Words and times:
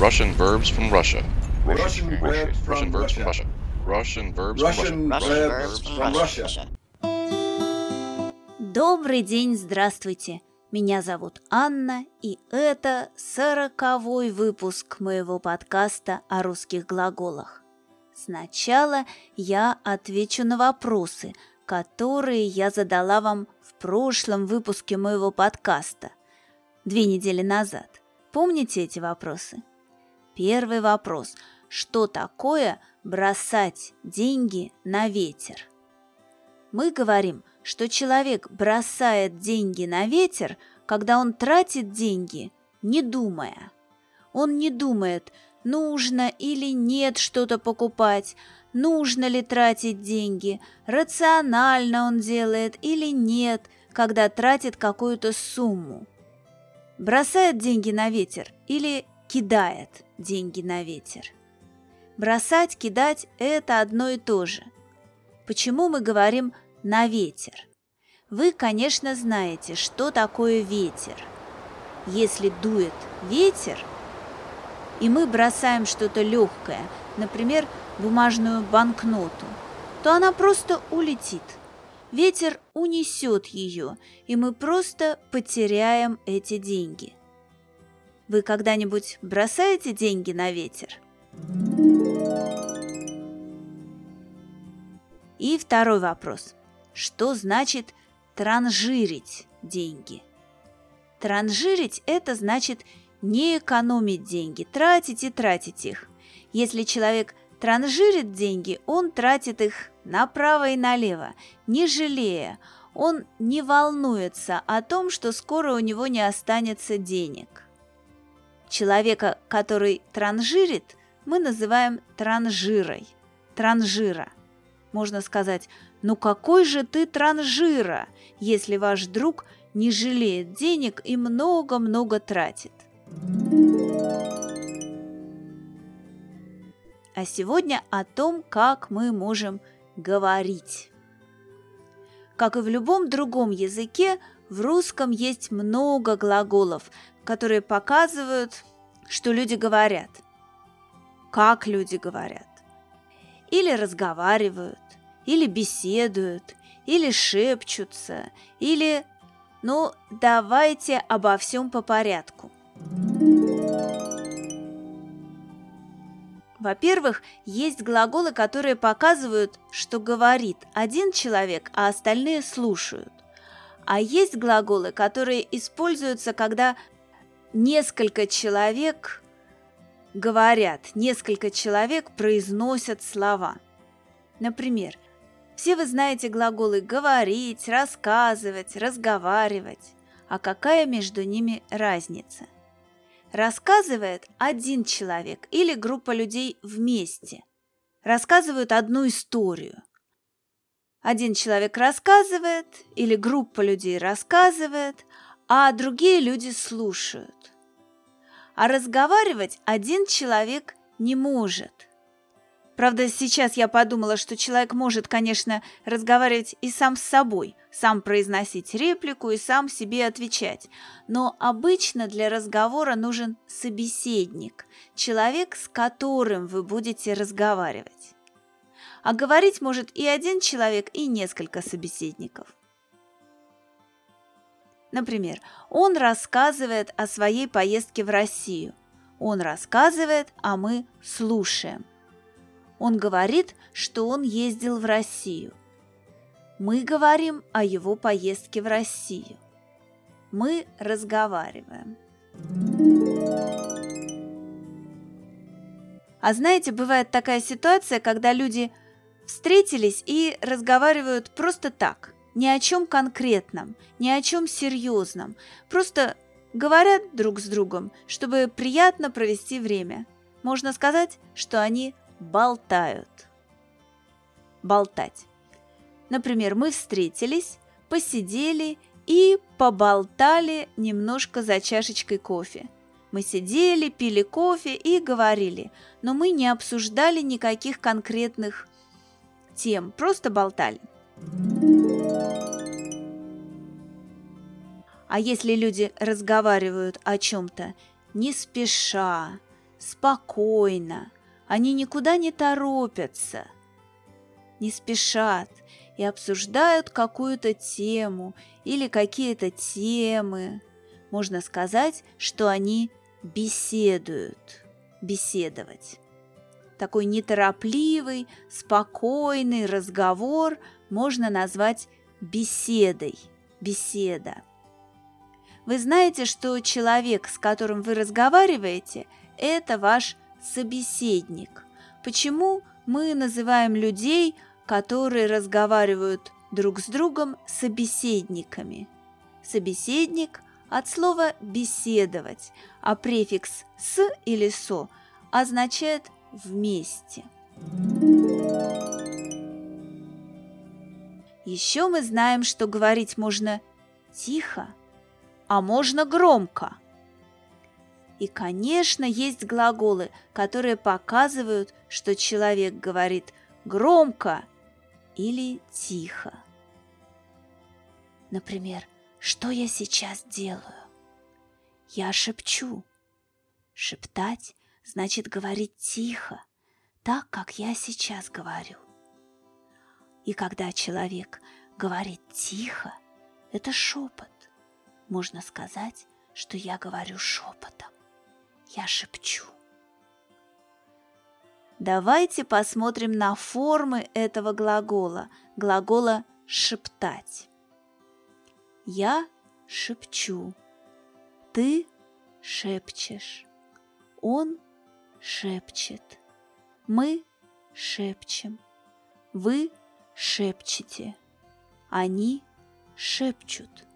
Russian 0.00 0.32
verbs 0.34 0.68
from 0.68 0.90
Russia. 0.90 1.24
Russian 1.66 2.20
verbs 2.20 2.56
Russian 2.68 2.92
from 2.92 2.92
verbs 2.92 3.12
from 3.12 3.24
Russia. 3.24 3.24
Russia. 3.24 3.46
Russian 3.84 4.32
verbs 4.32 4.62
Russian 4.62 4.86
from 4.86 5.10
Russia. 5.10 5.48
verbs 5.48 5.80
from 5.88 6.14
Russia. 6.14 6.68
Добрый 8.60 9.22
день, 9.22 9.56
здравствуйте! 9.56 10.40
Меня 10.70 11.02
зовут 11.02 11.40
Анна, 11.50 12.04
и 12.22 12.38
это 12.52 13.08
сороковой 13.16 14.30
выпуск 14.30 15.00
моего 15.00 15.40
подкаста 15.40 16.20
о 16.28 16.44
русских 16.44 16.86
глаголах. 16.86 17.62
Сначала 18.14 19.04
я 19.34 19.80
отвечу 19.82 20.44
на 20.44 20.56
вопросы, 20.56 21.32
которые 21.66 22.46
я 22.46 22.70
задала 22.70 23.20
вам 23.20 23.48
в 23.60 23.74
прошлом 23.74 24.46
выпуске 24.46 24.96
моего 24.96 25.32
подкаста, 25.32 26.12
две 26.84 27.04
недели 27.06 27.42
назад. 27.42 28.00
Помните 28.30 28.84
эти 28.84 29.00
вопросы? 29.00 29.60
Первый 30.38 30.80
вопрос. 30.80 31.34
Что 31.68 32.06
такое 32.06 32.80
бросать 33.02 33.92
деньги 34.04 34.70
на 34.84 35.08
ветер? 35.08 35.66
Мы 36.70 36.92
говорим, 36.92 37.42
что 37.64 37.88
человек 37.88 38.48
бросает 38.48 39.40
деньги 39.40 39.84
на 39.84 40.06
ветер, 40.06 40.56
когда 40.86 41.18
он 41.18 41.32
тратит 41.32 41.90
деньги, 41.90 42.52
не 42.82 43.02
думая. 43.02 43.72
Он 44.32 44.58
не 44.58 44.70
думает, 44.70 45.32
нужно 45.64 46.28
или 46.38 46.72
нет 46.72 47.18
что-то 47.18 47.58
покупать, 47.58 48.36
нужно 48.72 49.26
ли 49.26 49.42
тратить 49.42 50.02
деньги, 50.02 50.60
рационально 50.86 52.06
он 52.06 52.20
делает 52.20 52.78
или 52.80 53.10
нет, 53.10 53.62
когда 53.92 54.28
тратит 54.28 54.76
какую-то 54.76 55.32
сумму. 55.32 56.06
Бросает 56.96 57.58
деньги 57.58 57.90
на 57.90 58.08
ветер 58.08 58.54
или 58.68 59.04
кидает 59.26 60.04
деньги 60.18 60.60
на 60.60 60.82
ветер. 60.82 61.32
Бросать, 62.16 62.76
кидать– 62.76 63.26
это 63.38 63.80
одно 63.80 64.10
и 64.10 64.18
то 64.18 64.44
же. 64.44 64.64
Почему 65.46 65.88
мы 65.88 66.00
говорим 66.00 66.52
«на 66.82 67.06
ветер»? 67.06 67.54
Вы, 68.28 68.52
конечно, 68.52 69.14
знаете, 69.14 69.74
что 69.74 70.10
такое 70.10 70.60
ветер. 70.60 71.14
Если 72.06 72.52
дует 72.62 72.92
ветер, 73.30 73.78
и 75.00 75.08
мы 75.08 75.26
бросаем 75.26 75.86
что-то 75.86 76.22
легкое, 76.22 76.82
например, 77.16 77.66
бумажную 77.98 78.62
банкноту, 78.62 79.46
то 80.02 80.12
она 80.12 80.32
просто 80.32 80.80
улетит. 80.90 81.42
Ветер 82.10 82.60
унесет 82.74 83.46
ее, 83.46 83.96
и 84.26 84.36
мы 84.36 84.52
просто 84.52 85.18
потеряем 85.30 86.18
эти 86.26 86.58
деньги. 86.58 87.14
Вы 88.28 88.42
когда-нибудь 88.42 89.18
бросаете 89.22 89.94
деньги 89.94 90.32
на 90.32 90.52
ветер? 90.52 90.88
И 95.38 95.56
второй 95.56 95.98
вопрос. 95.98 96.54
Что 96.92 97.34
значит 97.34 97.94
транжирить 98.34 99.46
деньги? 99.62 100.22
Транжирить– 101.20 102.02
это 102.06 102.34
значит 102.34 102.80
не 103.22 103.56
экономить 103.56 104.24
деньги, 104.24 104.64
тратить 104.70 105.24
и 105.24 105.30
тратить 105.30 105.86
их. 105.86 106.10
Если 106.52 106.82
человек 106.82 107.34
транжирит 107.60 108.34
деньги, 108.34 108.78
он 108.84 109.10
тратит 109.10 109.62
их 109.62 109.90
направо 110.04 110.68
и 110.68 110.76
налево, 110.76 111.32
не 111.66 111.86
жалея. 111.86 112.58
Он 112.92 113.24
не 113.38 113.62
волнуется 113.62 114.60
о 114.66 114.82
том, 114.82 115.08
что 115.08 115.32
скоро 115.32 115.72
у 115.72 115.78
него 115.78 116.08
не 116.08 116.20
останется 116.20 116.98
денег. 116.98 117.67
Человека, 118.68 119.38
который 119.48 120.02
транжирит, 120.12 120.96
мы 121.24 121.38
называем 121.38 122.00
транжирой, 122.16 123.06
транжира. 123.54 124.28
Можно 124.92 125.20
сказать, 125.20 125.68
ну 126.02 126.16
какой 126.16 126.64
же 126.64 126.84
ты 126.84 127.06
транжира, 127.06 128.08
если 128.40 128.76
ваш 128.76 129.06
друг 129.06 129.44
не 129.74 129.90
жалеет 129.90 130.54
денег 130.54 131.00
и 131.04 131.16
много-много 131.16 132.20
тратит. 132.20 132.72
А 137.14 137.24
сегодня 137.24 137.82
о 137.90 138.04
том, 138.04 138.44
как 138.48 138.90
мы 138.90 139.12
можем 139.12 139.60
говорить. 139.96 140.90
Как 142.36 142.56
и 142.56 142.60
в 142.60 142.68
любом 142.68 143.10
другом 143.10 143.50
языке, 143.50 144.18
в 144.48 144.60
русском 144.60 145.10
есть 145.10 145.50
много 145.50 146.16
глаголов, 146.16 146.90
которые 147.28 147.60
показывают, 147.60 148.64
что 149.06 149.32
люди 149.32 149.54
говорят, 149.54 150.08
как 151.30 151.66
люди 151.66 151.96
говорят, 151.96 152.48
или 153.50 153.70
разговаривают, 153.70 154.78
или 155.26 155.44
беседуют, 155.44 156.56
или 156.86 157.10
шепчутся, 157.10 158.30
или... 158.60 159.04
Ну, 159.60 159.92
давайте 160.10 161.04
обо 161.06 161.36
всем 161.36 161.68
по 161.68 161.82
порядку. 161.82 162.50
Во-первых, 166.58 167.22
есть 167.44 167.82
глаголы, 167.82 168.32
которые 168.32 168.74
показывают, 168.74 169.60
что 169.70 170.00
говорит 170.00 170.56
один 170.72 171.12
человек, 171.12 171.70
а 171.74 171.88
остальные 171.88 172.40
слушают. 172.40 173.12
А 173.84 174.00
есть 174.00 174.34
глаголы, 174.38 174.92
которые 174.92 175.46
используются, 175.54 176.32
когда 176.32 176.74
несколько 177.52 178.26
человек 178.26 179.22
говорят, 180.14 180.94
несколько 180.94 181.50
человек 181.50 182.10
произносят 182.12 183.02
слова. 183.02 183.56
Например, 184.40 184.96
все 185.56 185.74
вы 185.74 185.86
знаете 185.86 186.28
глаголы 186.28 186.80
«говорить», 186.80 187.68
«рассказывать», 187.68 188.76
«разговаривать». 188.76 189.94
А 190.28 190.38
какая 190.38 190.86
между 190.86 191.24
ними 191.24 191.62
разница? 191.70 192.46
Рассказывает 193.32 194.28
один 194.38 194.84
человек 194.84 195.48
или 195.50 195.74
группа 195.74 196.12
людей 196.12 196.58
вместе. 196.62 197.42
Рассказывают 198.02 198.72
одну 198.72 199.06
историю. 199.06 199.82
Один 201.00 201.34
человек 201.34 201.76
рассказывает 201.76 202.66
или 202.94 203.16
группа 203.16 203.60
людей 203.62 203.98
рассказывает, 203.98 205.06
а 205.48 205.72
другие 205.72 206.20
люди 206.20 206.50
слушают. 206.50 207.52
А 208.54 208.68
разговаривать 208.68 209.58
один 209.64 210.06
человек 210.06 210.74
не 210.98 211.16
может. 211.16 211.88
Правда, 212.76 213.08
сейчас 213.08 213.56
я 213.56 213.66
подумала, 213.66 214.16
что 214.16 214.36
человек 214.36 214.72
может, 214.72 215.08
конечно, 215.08 215.62
разговаривать 215.84 216.54
и 216.60 216.70
сам 216.70 216.94
с 216.96 217.02
собой, 217.02 217.56
сам 217.72 218.02
произносить 218.02 218.72
реплику 218.74 219.30
и 219.30 219.36
сам 219.36 219.68
себе 219.68 220.06
отвечать. 220.06 220.68
Но 221.08 221.34
обычно 221.40 222.06
для 222.06 222.28
разговора 222.28 222.94
нужен 222.94 223.36
собеседник, 223.48 224.66
человек, 224.94 225.56
с 225.56 225.66
которым 225.68 226.46
вы 226.46 226.62
будете 226.62 227.14
разговаривать. 227.14 228.14
А 229.02 229.12
говорить 229.12 229.60
может 229.60 229.90
и 229.96 230.06
один 230.06 230.38
человек, 230.38 230.90
и 230.92 231.08
несколько 231.08 231.62
собеседников. 231.62 232.54
Например, 234.90 235.40
он 235.68 235.96
рассказывает 235.96 236.92
о 236.96 237.06
своей 237.06 237.46
поездке 237.46 238.04
в 238.04 238.10
Россию. 238.10 238.74
Он 239.18 239.40
рассказывает, 239.40 240.28
а 240.42 240.56
мы 240.56 240.86
слушаем. 241.02 241.84
Он 242.78 242.96
говорит, 242.96 243.54
что 243.72 244.08
он 244.08 244.22
ездил 244.22 244.78
в 244.78 244.84
Россию. 244.84 245.52
Мы 246.58 246.82
говорим 246.82 247.42
о 247.52 247.64
его 247.64 247.96
поездке 247.96 248.62
в 248.62 248.66
Россию. 248.66 249.36
Мы 250.32 250.66
разговариваем. 250.78 251.96
А 256.20 256.32
знаете, 256.34 256.72
бывает 256.72 257.10
такая 257.10 257.40
ситуация, 257.40 258.00
когда 258.00 258.32
люди 258.32 258.72
встретились 259.26 260.02
и 260.06 260.36
разговаривают 260.40 261.30
просто 261.30 261.70
так, 261.70 262.14
ни 262.34 262.46
о 262.46 262.60
чем 262.60 262.86
конкретном, 262.86 263.74
ни 263.98 264.08
о 264.08 264.22
чем 264.22 264.46
серьезном, 264.46 265.36
просто 265.68 266.16
говорят 266.52 267.02
друг 267.12 267.40
с 267.40 267.48
другом, 267.48 267.92
чтобы 268.06 268.50
приятно 268.54 269.10
провести 269.10 269.60
время. 269.60 270.06
Можно 270.42 270.72
сказать, 270.72 271.18
что 271.34 271.60
они 271.60 271.94
болтают. 272.20 273.08
Болтать. 274.62 275.26
Например, 276.10 276.54
мы 276.54 276.70
встретились, 276.70 277.58
посидели 277.88 278.78
и 279.06 279.38
поболтали 279.56 280.68
немножко 280.76 281.42
за 281.42 281.60
чашечкой 281.60 282.18
кофе. 282.18 282.68
Мы 283.10 283.22
сидели, 283.22 283.88
пили 283.88 284.22
кофе 284.22 284.74
и 284.74 285.00
говорили, 285.00 285.70
но 286.02 286.12
мы 286.12 286.30
не 286.30 286.46
обсуждали 286.48 287.22
никаких 287.22 287.80
конкретных 287.80 288.68
тем, 289.54 289.92
просто 289.92 290.30
болтали. 290.30 290.80
А 295.08 295.18
если 295.18 295.54
люди 295.54 295.90
разговаривают 295.98 297.00
о 297.02 297.16
чем-то 297.16 297.74
не 298.12 298.32
спеша, 298.32 299.40
спокойно, 299.78 301.10
они 301.46 301.72
никуда 301.72 302.18
не 302.18 302.30
торопятся, 302.30 303.46
не 304.60 304.70
спешат 304.70 305.50
и 305.96 306.04
обсуждают 306.04 306.90
какую-то 306.90 307.54
тему 307.54 308.34
или 308.64 308.88
какие-то 308.88 309.50
темы. 309.50 310.60
Можно 311.10 311.40
сказать, 311.40 312.04
что 312.18 312.48
они 312.48 312.90
беседуют, 313.22 314.64
беседовать. 315.00 315.98
Такой 316.76 317.06
неторопливый, 317.06 318.26
спокойный 318.50 319.64
разговор 319.64 320.58
можно 320.90 321.30
назвать 321.30 321.88
беседой, 322.20 323.18
беседа. 323.60 324.42
Вы 325.68 325.78
знаете, 325.78 326.24
что 326.24 326.58
человек, 326.60 327.28
с 327.28 327.38
которым 327.38 327.82
вы 327.82 327.92
разговариваете, 327.92 329.06
это 329.36 329.76
ваш 329.76 330.16
собеседник. 330.40 331.66
Почему 332.02 332.62
мы 332.86 333.14
называем 333.14 333.76
людей, 333.76 334.34
которые 334.64 335.26
разговаривают 335.26 336.32
друг 336.52 336.80
с 336.80 336.86
другом, 336.86 337.36
собеседниками? 337.46 338.88
Собеседник 339.42 340.40
от 340.70 340.88
слова 340.88 341.34
«беседовать», 341.42 342.50
а 342.80 342.94
префикс 342.94 343.66
«с» 343.78 344.00
или 344.24 344.48
«со» 344.48 344.88
означает 345.30 346.04
«вместе». 346.32 347.24
Еще 351.44 351.88
мы 351.88 352.00
знаем, 352.00 352.42
что 352.42 352.66
говорить 352.66 353.18
можно 353.18 353.60
тихо, 354.14 354.68
а 355.48 355.60
можно 355.60 356.04
громко. 356.04 356.76
И, 358.18 358.26
конечно, 358.26 359.04
есть 359.04 359.44
глаголы, 359.44 360.10
которые 360.32 360.76
показывают, 360.76 361.74
что 361.88 362.14
человек 362.14 362.74
говорит 362.74 363.32
громко 363.64 364.44
или 365.16 365.60
тихо. 365.70 366.34
Например, 368.30 368.86
что 369.18 369.50
я 369.50 369.68
сейчас 369.68 370.24
делаю? 370.24 370.62
Я 371.90 372.12
шепчу. 372.12 372.84
Шептать 373.72 374.54
значит 374.84 375.28
говорить 375.28 375.76
тихо, 375.76 376.42
так, 377.02 377.30
как 377.30 377.58
я 377.58 377.74
сейчас 377.74 378.28
говорю. 378.28 378.78
И 380.24 380.32
когда 380.32 380.72
человек 380.72 381.40
говорит 381.78 382.20
тихо, 382.32 382.92
это 383.52 383.72
шепот. 383.72 384.28
Можно 385.08 385.40
сказать, 385.40 386.06
что 386.34 386.56
я 386.56 386.78
говорю 386.78 387.18
шепотом. 387.18 387.88
Я 388.68 388.86
шепчу. 388.86 389.44
Давайте 391.78 392.44
посмотрим 392.44 393.12
на 393.12 393.34
формы 393.34 394.08
этого 394.12 394.52
глагола, 394.52 395.28
глагола 395.56 396.24
«шептать». 396.46 397.48
Я 398.84 399.28
шепчу, 399.66 400.54
ты 401.52 401.86
шепчешь, 402.40 403.46
он 404.22 404.58
шепчет, 405.20 406.18
мы 406.86 407.24
шепчем, 407.74 408.58
вы 409.32 409.70
шепчете, 410.14 411.14
они 411.90 412.42
шепчут. 412.96 413.87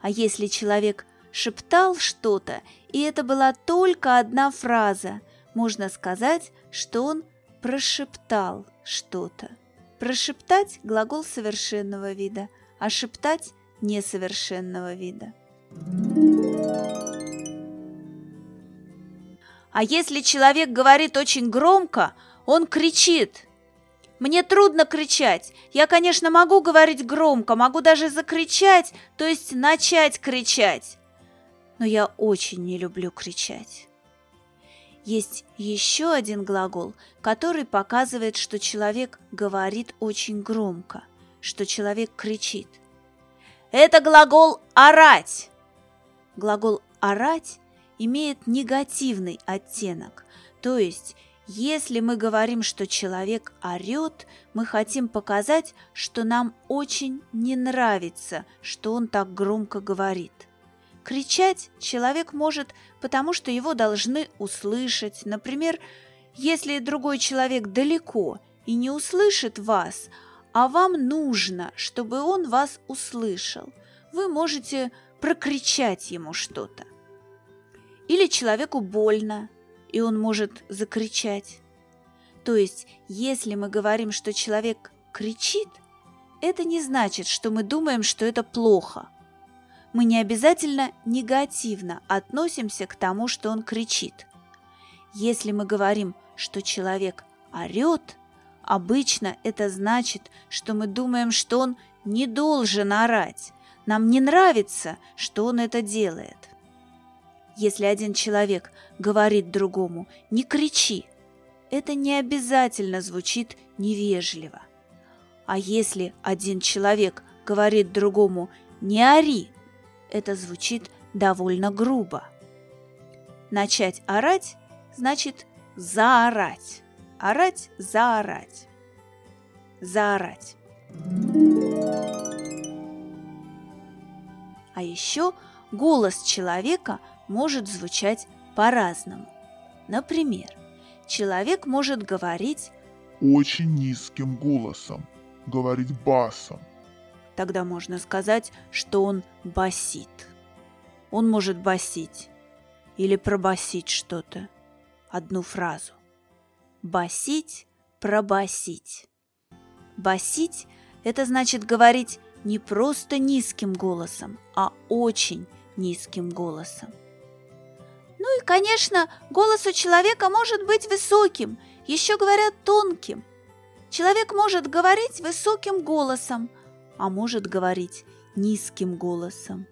А 0.00 0.08
если 0.08 0.46
человек 0.46 1.06
шептал 1.32 1.96
что-то, 1.96 2.62
и 2.88 3.00
это 3.00 3.22
была 3.22 3.52
только 3.52 4.18
одна 4.18 4.50
фраза, 4.50 5.20
можно 5.54 5.88
сказать, 5.88 6.52
что 6.70 7.02
он 7.04 7.22
прошептал 7.60 8.66
что-то. 8.84 9.50
Прошептать– 9.98 10.80
глагол 10.82 11.24
совершенного 11.24 12.12
вида, 12.12 12.48
а 12.78 12.88
шептать– 12.88 13.50
несовершенного 13.82 14.94
вида. 14.94 15.32
А 19.72 19.82
если 19.82 20.20
человек 20.20 20.70
говорит 20.70 21.16
очень 21.16 21.50
громко, 21.50 22.14
он 22.46 22.66
кричит– 22.66 23.46
мне 24.20 24.42
трудно 24.42 24.84
кричать. 24.84 25.52
Я, 25.72 25.86
конечно, 25.86 26.30
могу 26.30 26.60
говорить 26.60 27.04
громко, 27.04 27.56
могу 27.56 27.80
даже 27.80 28.10
закричать, 28.10 28.92
то 29.16 29.26
есть 29.26 29.52
начать 29.52 30.20
кричать. 30.20 30.98
Но 31.78 31.86
я 31.86 32.06
очень 32.18 32.62
не 32.62 32.76
люблю 32.78 33.10
кричать. 33.10 33.88
Есть 35.06 35.46
еще 35.56 36.12
один 36.12 36.44
глагол, 36.44 36.92
который 37.22 37.64
показывает, 37.64 38.36
что 38.36 38.58
человек 38.58 39.18
говорит 39.32 39.94
очень 39.98 40.42
громко, 40.42 41.02
что 41.40 41.64
человек 41.64 42.10
кричит. 42.14 42.68
Это 43.72 44.00
глагол 44.02 44.60
«орать». 44.74 45.48
Глагол 46.36 46.82
«орать» 47.00 47.58
имеет 47.98 48.46
негативный 48.46 49.40
оттенок, 49.46 50.26
то 50.60 50.76
есть– 50.76 51.16
если 51.52 51.98
мы 51.98 52.14
говорим, 52.14 52.62
что 52.62 52.86
человек 52.86 53.52
орет, 53.60 54.28
мы 54.54 54.64
хотим 54.64 55.08
показать, 55.08 55.74
что 55.92 56.22
нам 56.22 56.54
очень 56.68 57.22
не 57.32 57.56
нравится, 57.56 58.46
что 58.62 58.92
он 58.92 59.08
так 59.08 59.34
громко 59.34 59.80
говорит. 59.80 60.32
Кричать 61.02 61.70
человек 61.80 62.32
может, 62.32 62.72
потому 63.00 63.32
что 63.32 63.50
его 63.50 63.74
должны 63.74 64.28
услышать. 64.38 65.22
Например, 65.24 65.80
если 66.36 66.78
другой 66.78 67.18
человек 67.18 67.66
далеко 67.66 68.38
и 68.64 68.76
не 68.76 68.90
услышит 68.90 69.58
вас, 69.58 70.08
а 70.52 70.68
вам 70.68 70.92
нужно, 70.92 71.72
чтобы 71.74 72.22
он 72.22 72.48
вас 72.48 72.78
услышал, 72.86 73.72
вы 74.12 74.28
можете 74.28 74.92
прокричать 75.20 76.12
ему 76.12 76.32
что-то. 76.32 76.84
Или 78.06 78.28
человеку 78.28 78.80
больно, 78.80 79.48
и 79.90 80.00
он 80.00 80.18
может 80.18 80.64
закричать. 80.68 81.58
То 82.44 82.56
есть, 82.56 82.86
если 83.08 83.54
мы 83.54 83.68
говорим, 83.68 84.12
что 84.12 84.32
человек 84.32 84.92
кричит, 85.12 85.68
это 86.40 86.64
не 86.64 86.80
значит, 86.80 87.26
что 87.26 87.50
мы 87.50 87.62
думаем, 87.62 88.02
что 88.02 88.24
это 88.24 88.42
плохо. 88.42 89.08
Мы 89.92 90.04
не 90.04 90.20
обязательно 90.20 90.92
негативно 91.04 92.00
относимся 92.08 92.86
к 92.86 92.94
тому, 92.94 93.28
что 93.28 93.50
он 93.50 93.62
кричит. 93.62 94.26
Если 95.12 95.52
мы 95.52 95.66
говорим, 95.66 96.14
что 96.36 96.62
человек 96.62 97.24
орет, 97.52 98.16
обычно 98.62 99.36
это 99.42 99.68
значит, 99.68 100.30
что 100.48 100.74
мы 100.74 100.86
думаем, 100.86 101.32
что 101.32 101.58
он 101.58 101.76
не 102.04 102.26
должен 102.26 102.92
орать. 102.92 103.52
Нам 103.86 104.08
не 104.10 104.20
нравится, 104.20 104.96
что 105.16 105.46
он 105.46 105.58
это 105.58 105.82
делает. 105.82 106.49
Если 107.60 107.84
один 107.84 108.14
человек 108.14 108.72
говорит 108.98 109.50
другому 109.50 110.08
«не 110.30 110.44
кричи», 110.44 111.04
это 111.70 111.94
не 111.94 112.18
обязательно 112.18 113.02
звучит 113.02 113.58
невежливо. 113.76 114.62
А 115.44 115.58
если 115.58 116.14
один 116.22 116.60
человек 116.60 117.22
говорит 117.44 117.92
другому 117.92 118.48
«не 118.80 119.02
ори», 119.02 119.50
это 120.10 120.36
звучит 120.36 120.90
довольно 121.12 121.70
грубо. 121.70 122.24
Начать 123.50 124.00
орать 124.06 124.56
значит 124.96 125.44
заорать. 125.76 126.80
Орать– 127.18 127.68
заорать. 127.76 128.68
Заорать. 129.82 130.56
А 134.74 134.82
еще 134.82 135.34
голос 135.72 136.22
человека 136.22 137.00
может 137.30 137.68
звучать 137.68 138.26
по-разному. 138.56 139.26
Например, 139.86 140.48
человек 141.06 141.64
может 141.64 142.02
говорить 142.02 142.72
очень 143.20 143.72
низким 143.72 144.34
голосом, 144.34 145.06
говорить 145.46 145.92
басом. 146.02 146.60
Тогда 147.36 147.64
можно 147.64 148.00
сказать, 148.00 148.52
что 148.72 149.04
он 149.04 149.22
басит. 149.44 150.08
Он 151.12 151.30
может 151.30 151.56
басить 151.56 152.30
или 152.96 153.14
пробасить 153.14 153.88
что-то, 153.88 154.48
одну 155.08 155.42
фразу. 155.42 155.92
Басить, 156.82 157.68
пробасить. 158.00 159.06
Басить– 159.96 160.66
это 161.04 161.24
значит 161.26 161.64
говорить 161.64 162.18
не 162.42 162.58
просто 162.58 163.18
низким 163.18 163.72
голосом, 163.72 164.36
а 164.56 164.72
очень 164.88 165.46
низким 165.76 166.30
голосом. 166.30 166.90
Конечно, 168.50 169.08
голос 169.30 169.64
у 169.68 169.72
человека 169.72 170.28
может 170.28 170.66
быть 170.66 170.90
высоким, 170.90 171.56
еще 171.86 172.18
говорят 172.18 172.52
тонким. 172.64 173.22
Человек 173.90 174.32
может 174.32 174.66
говорить 174.66 175.20
высоким 175.20 175.84
голосом, 175.84 176.50
а 176.98 177.10
может 177.10 177.46
говорить 177.46 178.04
низким 178.34 178.96
голосом. 178.96 179.68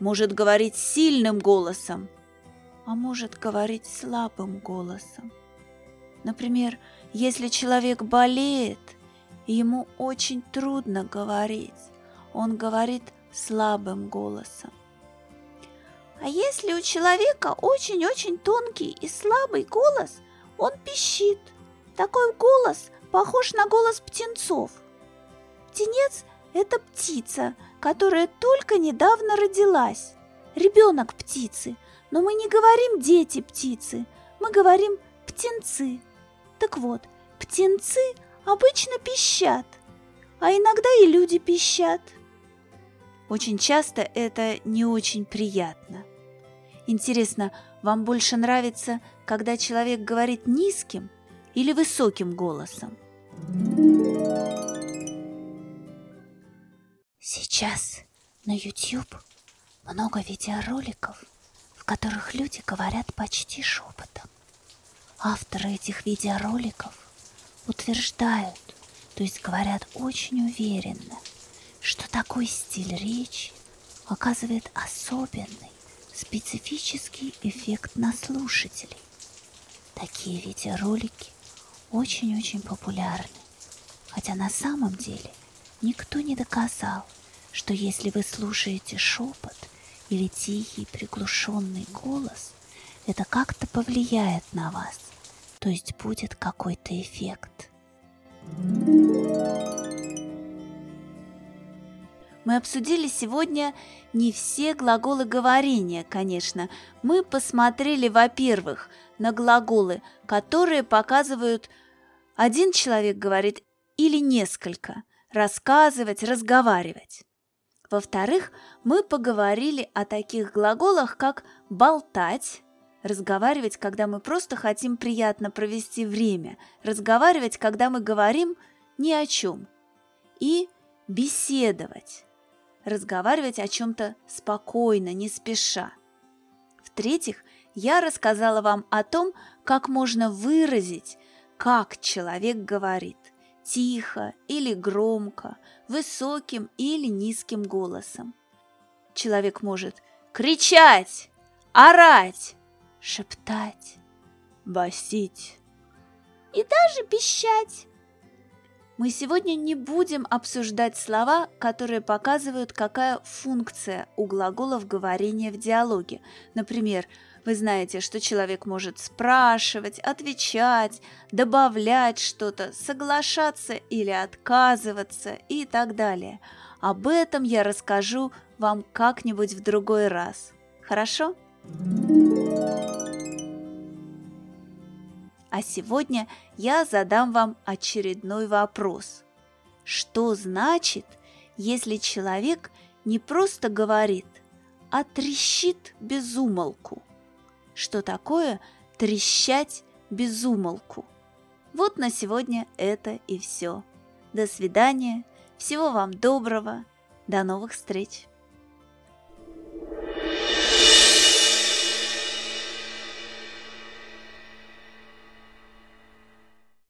Может 0.00 0.32
говорить 0.32 0.74
сильным 0.74 1.38
голосом 1.38 2.08
а 2.86 2.96
может 2.96 3.38
говорить 3.38 3.86
слабым 3.86 4.58
голосом. 4.58 5.32
Например, 6.24 6.80
если 7.12 7.46
человек 7.46 8.02
болеет, 8.02 8.80
ему 9.46 9.86
очень 9.96 10.42
трудно 10.42 11.04
говорить, 11.04 11.70
он 12.32 12.56
говорит 12.56 13.04
слабым 13.32 14.08
голосом. 14.08 14.72
А 16.22 16.28
если 16.28 16.72
у 16.72 16.80
человека 16.80 17.52
очень-очень 17.60 18.38
тонкий 18.38 18.96
и 19.00 19.08
слабый 19.08 19.64
голос, 19.64 20.20
он 20.56 20.70
пищит. 20.84 21.40
Такой 21.96 22.32
голос 22.34 22.90
похож 23.10 23.52
на 23.54 23.66
голос 23.66 23.98
птенцов. 24.00 24.70
Птенец– 25.72 26.24
это 26.54 26.78
птица, 26.78 27.56
которая 27.80 28.28
только 28.38 28.78
недавно 28.78 29.34
родилась. 29.34 30.14
Ребенок 30.54 31.12
птицы, 31.14 31.76
но 32.12 32.22
мы 32.22 32.34
не 32.34 32.48
говорим 32.48 33.00
дети 33.00 33.40
птицы, 33.40 34.06
мы 34.38 34.52
говорим 34.52 34.98
птенцы. 35.26 36.00
Так 36.60 36.78
вот, 36.78 37.02
птенцы 37.40 38.00
обычно 38.44 38.96
пищат, 39.00 39.66
а 40.38 40.52
иногда 40.52 40.88
и 41.02 41.06
люди 41.06 41.40
пищат. 41.40 42.00
Очень 43.28 43.58
часто 43.58 44.02
это 44.02 44.60
не 44.64 44.84
очень 44.84 45.24
приятно. 45.24 46.04
Интересно, 46.86 47.52
вам 47.82 48.04
больше 48.04 48.36
нравится, 48.36 49.00
когда 49.24 49.56
человек 49.56 50.00
говорит 50.00 50.46
низким 50.46 51.10
или 51.54 51.72
высоким 51.72 52.34
голосом? 52.34 52.96
Сейчас 57.20 58.00
на 58.44 58.52
YouTube 58.52 59.14
много 59.84 60.20
видеороликов, 60.20 61.24
в 61.76 61.84
которых 61.84 62.34
люди 62.34 62.62
говорят 62.66 63.14
почти 63.14 63.62
шепотом. 63.62 64.28
Авторы 65.18 65.70
этих 65.70 66.04
видеороликов 66.04 66.98
утверждают, 67.68 68.58
то 69.14 69.22
есть 69.22 69.40
говорят 69.40 69.86
очень 69.94 70.44
уверенно, 70.44 71.16
что 71.80 72.10
такой 72.10 72.46
стиль 72.46 72.96
речи 72.96 73.52
оказывает 74.06 74.70
особенный, 74.74 75.70
специфический 76.14 77.34
эффект 77.42 77.96
на 77.96 78.12
слушателей. 78.12 78.96
Такие 79.94 80.40
видеоролики 80.40 81.30
очень-очень 81.90 82.62
популярны, 82.62 83.28
хотя 84.08 84.34
на 84.34 84.48
самом 84.48 84.94
деле 84.94 85.30
никто 85.80 86.20
не 86.20 86.34
доказал, 86.36 87.04
что 87.52 87.74
если 87.74 88.10
вы 88.10 88.22
слушаете 88.22 88.98
шепот 88.98 89.56
или 90.08 90.28
тихий 90.28 90.86
приглушенный 90.86 91.86
голос, 91.92 92.52
это 93.06 93.24
как-то 93.24 93.66
повлияет 93.66 94.44
на 94.52 94.70
вас– 94.70 94.98
то 95.62 95.68
есть 95.68 95.94
будет 95.96 96.34
какой-то 96.34 97.00
эффект. 97.00 97.70
Мы 102.44 102.56
обсудили 102.56 103.06
сегодня 103.06 103.74
не 104.12 104.32
все 104.32 104.74
глаголы 104.74 105.24
говорения, 105.24 106.04
конечно. 106.08 106.68
Мы 107.02 107.22
посмотрели, 107.22 108.08
во-первых, 108.08 108.88
на 109.18 109.32
глаголы, 109.32 110.02
которые 110.26 110.82
показывают 110.82 111.70
один 112.34 112.72
человек 112.72 113.18
говорит 113.18 113.62
или 113.96 114.18
несколько, 114.18 115.04
рассказывать, 115.30 116.22
разговаривать. 116.22 117.24
Во-вторых, 117.90 118.52
мы 118.84 119.02
поговорили 119.02 119.90
о 119.92 120.04
таких 120.04 120.52
глаголах, 120.52 121.16
как 121.18 121.44
болтать, 121.68 122.62
разговаривать, 123.02 123.76
когда 123.76 124.06
мы 124.06 124.18
просто 124.18 124.56
хотим 124.56 124.96
приятно 124.96 125.50
провести 125.50 126.06
время, 126.06 126.56
разговаривать, 126.82 127.58
когда 127.58 127.90
мы 127.90 128.00
говорим 128.00 128.56
ни 128.98 129.12
о 129.12 129.26
чем, 129.26 129.68
и 130.40 130.68
беседовать, 131.06 132.24
разговаривать 132.84 133.58
о 133.58 133.68
чем-то 133.68 134.16
спокойно, 134.26 135.12
не 135.12 135.28
спеша. 135.28 135.92
В-третьих, 136.82 137.44
я 137.74 138.00
рассказала 138.00 138.60
вам 138.60 138.84
о 138.90 139.02
том, 139.02 139.32
как 139.64 139.88
можно 139.88 140.30
выразить, 140.30 141.18
как 141.56 141.98
человек 142.00 142.56
говорит, 142.58 143.16
тихо 143.62 144.34
или 144.48 144.74
громко, 144.74 145.56
высоким 145.88 146.70
или 146.76 147.06
низким 147.06 147.62
голосом. 147.62 148.34
Человек 149.14 149.62
может 149.62 150.02
кричать, 150.32 151.30
орать, 151.72 152.56
шептать, 153.00 153.96
басить 154.64 155.58
и 156.52 156.64
даже 156.64 157.06
пищать. 157.08 157.86
Мы 159.02 159.10
сегодня 159.10 159.56
не 159.56 159.74
будем 159.74 160.28
обсуждать 160.30 160.96
слова, 160.96 161.48
которые 161.58 162.00
показывают, 162.00 162.72
какая 162.72 163.18
функция 163.24 164.06
у 164.14 164.26
глаголов 164.26 164.86
говорения 164.86 165.50
в 165.50 165.58
диалоге. 165.58 166.20
Например, 166.54 167.08
вы 167.44 167.56
знаете, 167.56 167.98
что 167.98 168.20
человек 168.20 168.64
может 168.64 169.00
спрашивать, 169.00 169.98
отвечать, 169.98 171.02
добавлять 171.32 172.20
что-то, 172.20 172.72
соглашаться 172.72 173.72
или 173.72 174.10
отказываться 174.10 175.36
и 175.48 175.64
так 175.64 175.96
далее. 175.96 176.38
Об 176.80 177.08
этом 177.08 177.42
я 177.42 177.64
расскажу 177.64 178.30
вам 178.58 178.84
как-нибудь 178.92 179.54
в 179.54 179.64
другой 179.64 180.06
раз. 180.06 180.52
Хорошо? 180.82 181.34
А 185.52 185.60
сегодня 185.60 186.28
я 186.56 186.86
задам 186.86 187.32
вам 187.32 187.58
очередной 187.66 188.46
вопрос. 188.46 189.22
Что 189.84 190.34
значит, 190.34 191.04
если 191.58 191.96
человек 191.98 192.70
не 193.04 193.18
просто 193.18 193.68
говорит, 193.68 194.24
а 194.90 195.04
трещит 195.04 195.94
без 196.00 196.36
умолку? 196.38 197.02
Что 197.74 198.00
такое 198.00 198.60
трещать 198.96 199.84
без 200.08 200.42
умолку? 200.42 201.04
Вот 201.74 201.98
на 201.98 202.10
сегодня 202.10 202.66
это 202.78 203.20
и 203.26 203.38
все. 203.38 203.84
До 204.32 204.46
свидания, 204.46 205.22
всего 205.58 205.90
вам 205.90 206.14
доброго, 206.14 206.86
до 207.26 207.44
новых 207.44 207.72
встреч! 207.72 208.26